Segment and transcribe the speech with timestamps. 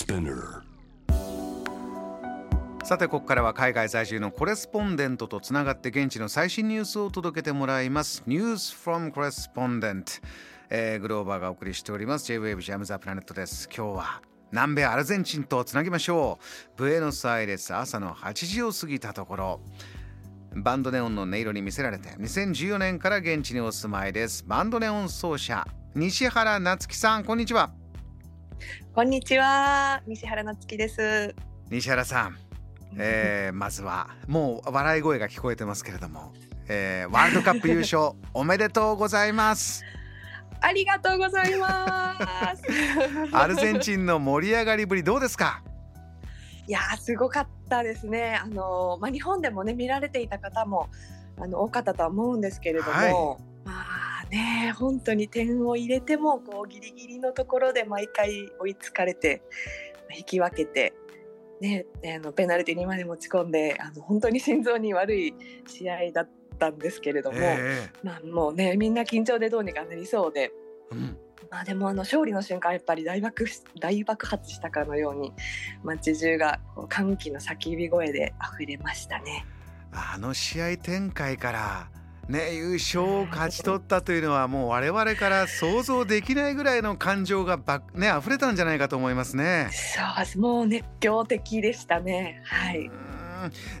[0.00, 0.62] Spinner.
[2.84, 8.22] さてここからは海外在住のコレスポンデントとつながって現地の最新ニュースを届けてもらいます。
[8.26, 10.22] ニュース from Correspondent、
[10.70, 12.24] えー、グローバーがお送りしております。
[12.26, 13.68] J-Wave ジャムザプラネットです。
[13.68, 14.22] 今日は
[14.52, 16.44] 南米アルゼンチンとつなぎましょう。
[16.78, 19.60] ブエノスアイレス朝の8時を過ぎたところ。
[20.56, 24.44] バンドネオンの音色に魅せられて2014年から現地にお住まいです。
[24.48, 27.79] バンドネオン奏者西原夏樹さんこんにちは。
[28.94, 31.34] こんにちは西原夏樹です。
[31.70, 32.38] 西原さん。
[32.98, 36.32] えー、まずはもう笑い声が聞こえてますけれども、
[36.68, 39.84] えー、ワールドカップ優勝 おめでとうございます。
[40.60, 42.18] ありがとうございま
[42.56, 42.62] す。
[43.32, 45.62] アルゼンチンの盛り上がりぶりどうですか？
[46.66, 48.38] いやすごかったですね。
[48.42, 50.88] あのまあ日本でもね見られていた方も
[51.40, 53.36] あの多かったとは思うんですけれども、はい、まあ
[54.30, 59.42] ね本当に点を入れてもこうギリギリのところで毎回追いつかれて
[60.16, 60.94] 引き分けて
[61.60, 61.84] ね、
[62.16, 65.34] あのペナルティにまで持ち込んであの本当に心臓に悪い
[65.66, 70.52] 試合だったんですけれども、えー、まあ、もうねみんな緊張でどうにかなりそうで、
[70.90, 71.18] うん、
[71.50, 73.44] まあ、でもあの勝利の瞬間やっぱり大爆
[73.78, 75.32] 大爆発したかのように
[75.84, 79.44] 街中が歓喜の叫び声で溢れましたね。
[79.92, 81.90] あの試合展開から
[82.30, 89.68] ね、優勝を勝ち取ったというのはもう我々から想像できないぐらいの感情がば、ね、溢れたんじゃないかと思いますね。
[89.72, 92.40] そうですもう熱狂的でしたね。
[92.44, 92.90] はい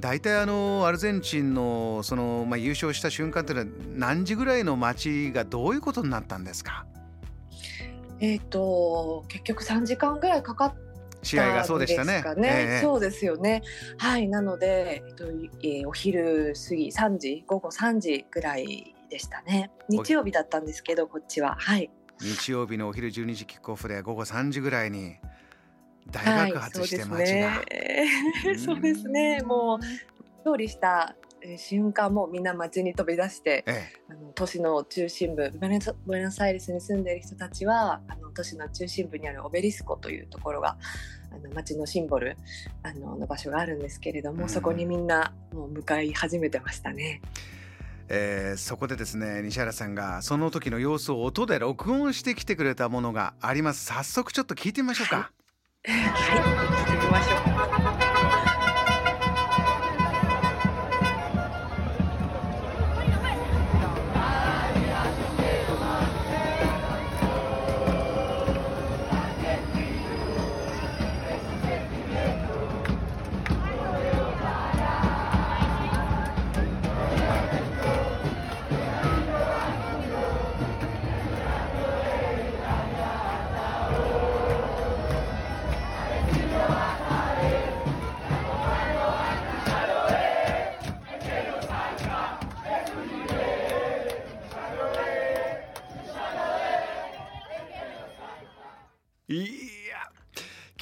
[0.00, 6.86] 大体あのアルゼンチンのその、まあ、優勝した瞬間というのは何時ぐらいの街がどういうことになったんですか？
[8.18, 10.74] えっ、ー、と結局3時間ぐらいかかっ
[11.24, 12.22] 試合がそうでしたね。
[12.36, 13.62] ねえー、そうですよね。
[13.98, 19.70] はい、なので、えっとえー、お昼過ぎ3時、午後3時ぐらいでしたね。
[19.88, 21.56] 日曜日だったんですけど、こっちは。
[21.58, 21.90] はい。
[22.20, 25.16] 日曜日のお昼12時キックオフで午後3時ぐらいに
[26.10, 27.62] 大爆発して街が、は
[28.52, 29.40] い、そうですね。
[29.46, 29.78] もう
[30.38, 31.16] 勝利した
[31.56, 40.76] 瞬間もみんな街に飛び出して、ええ、あの都市の中心部ブエノスアイレスに住んでいる人たちはあの都市の中心部にあるオベリスコというところが
[41.30, 42.36] あの街のシンボル
[42.82, 47.20] あのの場所があるんですけれども、うん、そこにみんなもう向かい始めてましたね。
[48.08, 55.16] えー、そこでですね西原さんがその時の様子を音で録音してきてくれたものがあります早速ちょっと聞いてみましょうか。
[55.16, 55.30] は
[55.86, 58.03] い、はい、聞いてみましょう。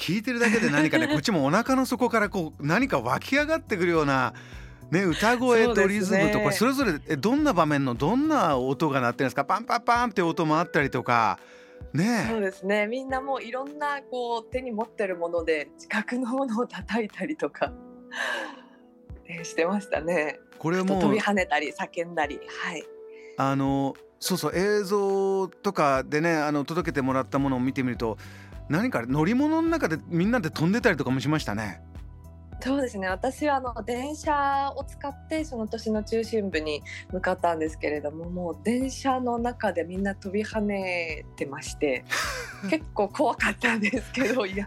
[0.03, 4.33] 聞いてるだけで何かね こっちもお腹の底からこう何か湧き上がってくるような、
[4.91, 9.45] ね、歌声とリズムとかそ,、れぞれどんな場面のどんな音が鳴ってるんですか？
[9.45, 11.39] パンパンパンって音もあったりとか。
[11.93, 12.87] ね、そうですね。
[12.87, 17.71] みんなもういろんなこう手に持ってるもので近くのものを叩いたりとか
[19.43, 20.39] してましたね。
[20.57, 22.39] これも飛び跳ねたり叫んだり。
[22.63, 22.83] はい。
[23.37, 28.17] あのそうそう映像とかでねあの届けてもらったものを見てみると
[28.69, 31.81] 何か乗り物の中でみんなで飛んでたりとかもしましたね。
[32.61, 33.09] そうですね。
[33.09, 36.81] 私はあの電車を使ってその都市の中心部に
[37.11, 42.05] 向かったんですけれどももう電車の中でみんな飛び跳ねてまして
[42.71, 44.65] 結構怖かったんですけど いや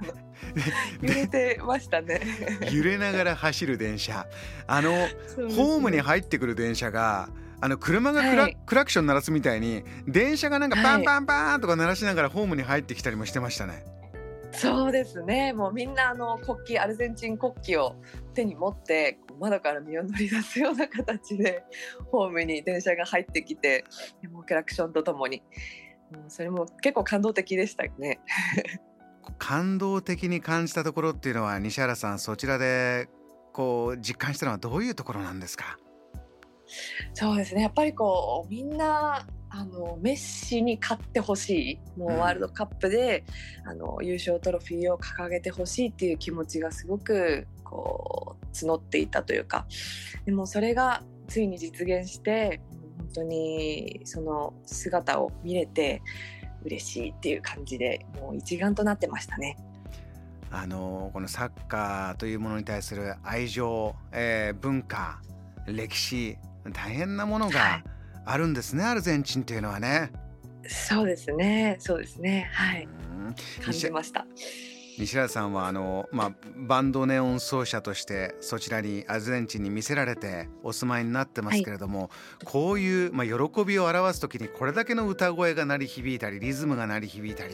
[1.00, 2.21] 揺れてましたね。
[2.71, 4.27] 揺れながら走る電車。
[4.66, 5.09] あの、ね、
[5.56, 7.31] ホームに入ってくる電車が
[7.61, 13.84] あの車がクラはい、クラクション鳴らすみたいに電車がなんかパンパンパンとか鳴らしながらホームに入ってきたりもしてましたね。
[14.53, 15.53] そうですね。
[15.53, 17.97] もうみんなあの国旗アルゼンチン国旗を
[18.34, 21.65] 手に持って窓から身を乗り出すような形で
[22.10, 23.84] ホームに電車が入ってきて
[24.31, 25.42] もうクラクションとともに。
[26.10, 28.21] もうそれも結構感動的でしたね。
[29.39, 33.09] 感動的に感じたところっていうのは西原さんそちらで
[33.53, 35.78] こう実感したのはどういうところなんですか？
[37.18, 37.63] そうですね。
[37.63, 41.98] やっぱりこうみんなあのメッシに勝ってほしい。
[41.98, 43.24] もうワールドカップで、
[43.65, 49.66] うん、あの優勝トロフィーを掲げてほしいっていう気持ちがすごくこう募っていたというか。
[50.27, 52.60] でもそれがついに実現して
[52.98, 56.03] 本当にその姿を見れて
[56.65, 59.57] 嬉しいっていう感じでもう一丸となってましたね。
[60.51, 65.22] あのこのサッカーというものに対する愛情、えー、文化
[65.66, 66.36] 歴史
[66.72, 67.83] 大変なものが
[68.24, 70.13] あるんですね、はい、アルゼンチンというのはね。
[70.68, 71.77] そうですね。
[71.78, 72.51] そうですね。
[72.53, 72.89] はい。
[73.63, 74.27] 感じました。
[74.98, 82.10] 西原さんはあの、まあ、バンドネオン奏者としてそちらにアルゼンチンに見せられてお住まいになってますけれども、はい、
[82.47, 87.53] こういう、まあ、喜びを表す時にこれだけの歌声が鳴り響いたりリズムが鳴り響いたり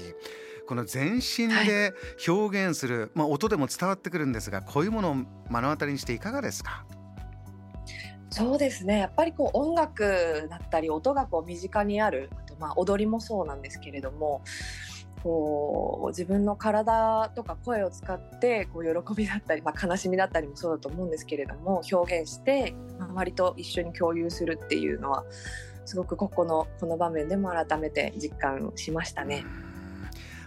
[0.68, 1.94] この全身で
[2.28, 5.24] 表現する、はい、まあ、音でも伝わってくるんですがこういうものを目
[5.60, 6.86] の当たりにしていかがですか？
[8.32, 14.42] そうですねやっぱりこう音楽だったり音がこう身近にあるあとまあ踊りもそうなんですけれども
[15.22, 25.24] こう自分の体とか声を使ってこう喜びだったり、まあ、悲しみだったりもそうだと思うんですけれども表現して周りと一緒に共有するっていうのは
[25.84, 29.44] すごくここのこの場面でも改めて実感しましたね。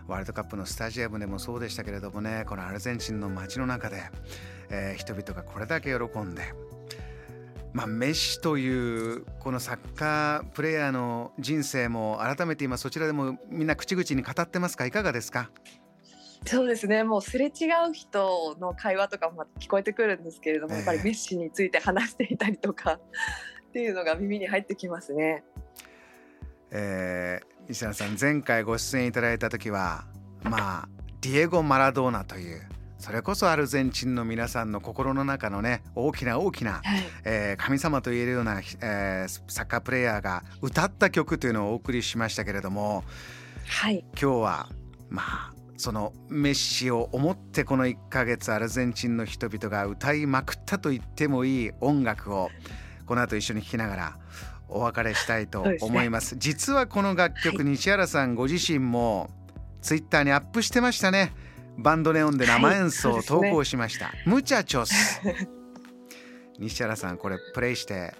[0.07, 4.03] ワールドカップのスタジアムでもそうでしたけれどもねこのアルゼンチンの街の中で、
[4.69, 6.53] えー、人々がこれだけ喜んで
[7.75, 14.85] まあ、メッシというこのサッカープレーヤーの人生も改めて今そちらでもみんな口々に語ってますか？
[14.85, 15.51] いかがですか？
[16.45, 17.03] そうですね。
[17.03, 22.93] もうすれ違う人の会話とかも聞こえてくるんですけれども、えー、やっぱりメッシについて話していたりとか
[23.67, 25.43] っていうのが耳に入ってきますね。
[26.71, 30.05] えー、石原さん前回ご出演いただいた時は
[30.43, 30.89] まあ
[31.19, 32.61] ディエゴ・マラドーナという
[33.05, 43.03] それこそアルゼンチンの皆さんの心の中のね大きな大きな、はい、えー、神様と言えるような、えー、サッカープレーヤーが歌った曲というのをお送りしましたけれども、
[43.67, 44.69] はい、今日は
[45.07, 52.49] まあそのメッシを思ってこの1ヶ月アルゼンチンの人々が歌いまくったと言ってもいい音楽を
[53.05, 54.17] この後一緒に聴きながら
[54.67, 56.29] お別れしたいと思います。
[56.29, 59.29] すね、実はこの楽曲、はい、西原さんご自身も
[59.83, 61.33] ツイッターにアップしてましたね。
[61.77, 65.21] バンドネオンで生演奏を投稿しました、はいね、ムチャチョス
[66.59, 68.13] 西原さんこれプレイして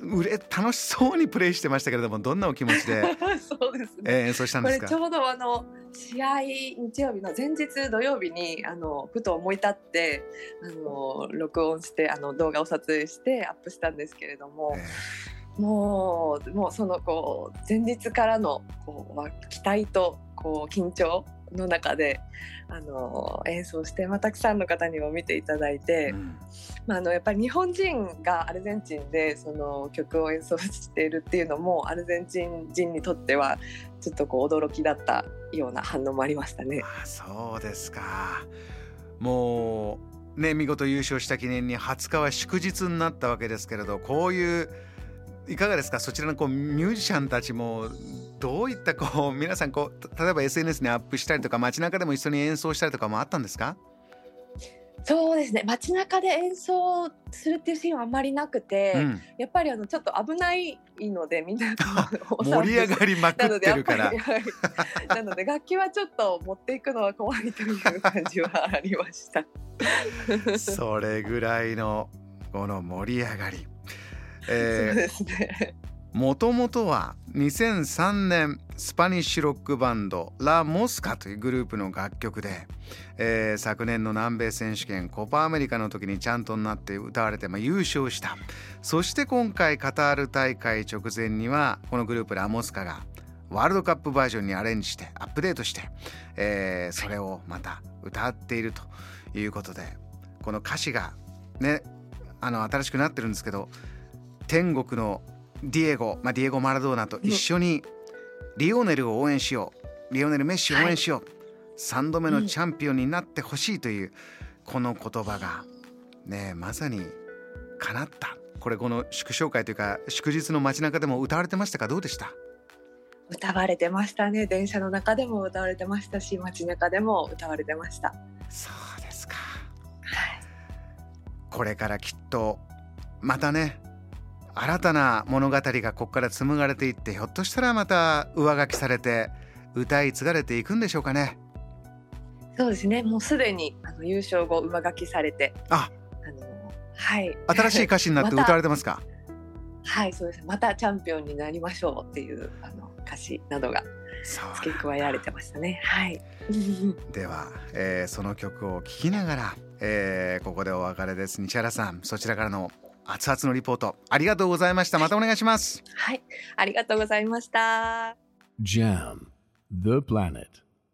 [0.00, 3.02] うれ楽しそうにプレイしてましたけれどもどんなお気持ちで
[3.40, 4.86] そうですね、えー、演奏したんですか？
[4.86, 10.22] これちょうどあの試合日曜日の前日土曜日にあのふと思い立って
[10.62, 22.20] あの録音してあの動画を撮影してアップしたんですけれども、えー、もうもうそのこう前日からのこう期待とこう緊張の中で
[22.68, 26.36] あの演奏して、まあ、たくさんの方にも見ていただいて、うん、
[26.86, 33.58] まあ、あのやっぱり日本人がアルゼンチンでその曲を演奏しているっていうのもアルゼンチン人にとっては
[34.00, 36.82] ちょっとこう驚きだったような反応もありましたね。
[37.02, 38.44] あそうですか
[39.18, 39.98] も
[40.36, 44.68] うね見事優勝した記念に20日は祝日になったわけですけれどこういう
[45.48, 45.98] いかがですか？
[46.00, 47.88] そちらのこうミュージシャンたちも
[48.38, 53.76] どういったこう皆さんこう例えば SNS にアップしたりとか街中でも一緒に演奏したりとかもあったんですか？
[55.04, 55.62] そうですね。
[55.64, 61.74] 街中で演奏するっていうシーンはあんまりなくて、うん、やっぱりあのちょっと危ないのでみんな
[62.28, 64.12] 盛り上がりまくってるから。
[65.08, 69.44] なので楽器はちょっと持っていくのは怖いという感じはありました。
[70.58, 72.10] それぐらいの
[72.52, 73.66] この盛り上がり
[74.48, 75.74] えー、そうですね。
[76.12, 82.66] もともとは2003年スパニッシュロックバンドラ・モスカというグループの楽曲で、
[83.18, 88.36] えー、昨年の南米選手権コパアメリカの時にちゃんとなって歌われて、まあ、優勝した。
[88.80, 93.02] そして今回カタール大会直前にはこのグループラ・モスカが
[93.50, 95.82] ワールドカップバージョンにアレンジしてアップデートして、
[96.36, 98.82] えー、それをまた歌っていると
[99.38, 99.82] いうことで
[100.42, 101.14] この歌詞が
[101.60, 101.82] ね
[102.40, 103.68] あの新しくなってるんですけど
[104.48, 105.20] 天国の
[105.62, 107.82] ディエゴ、まあ、ディエゴ・マラドーナと一緒に
[108.56, 109.72] リオネルを応援しよ
[110.10, 110.14] う。
[110.14, 111.32] リオネル・メッシを応援しよう、はい、
[111.76, 114.12] 3度目のチャンピオンになってほしいという、
[114.64, 115.64] この言葉が
[116.24, 117.02] ねまさに
[117.78, 118.38] 叶った。
[118.58, 121.86] これこの祝勝会というか祝日の街中でも歌われてましたか？
[121.86, 122.32] どうでした？
[123.28, 124.46] 歌われてましたね。
[124.46, 128.14] 電車の中でも歌われてましたし街中でも歌われてました。
[128.48, 130.40] そうですか、はい、
[131.50, 132.58] これからきっと
[133.20, 133.80] またね
[134.60, 139.30] 新たな物語がここから紡がれていってひょっとしたらまた上書きされて
[139.74, 141.38] 歌い継がれていくんでしょうかね。
[142.56, 143.04] そうですね。
[143.04, 145.54] もうすでにあの優勝後上書きされて。
[145.70, 145.88] あ。
[146.26, 147.38] あのはい。
[147.46, 149.00] 新しい歌詞になって歌われてますか？
[149.86, 153.82] はいそうですまたチャンピオンになりましょうっていうあの歌詞などが
[154.54, 155.80] 付け加えられてましたね。
[155.84, 156.20] はい。
[157.12, 161.40] では、えー、その曲を聴きながら、えー、ここでお別れです。
[161.40, 162.72] 西原さんそちらからの
[163.10, 164.98] 熱々のリポートありがとうございました。
[164.98, 165.82] またお願いします。
[165.96, 166.22] はい。
[166.56, 168.16] ありがとうございました。
[168.62, 169.28] JAM
[169.72, 170.67] The Planet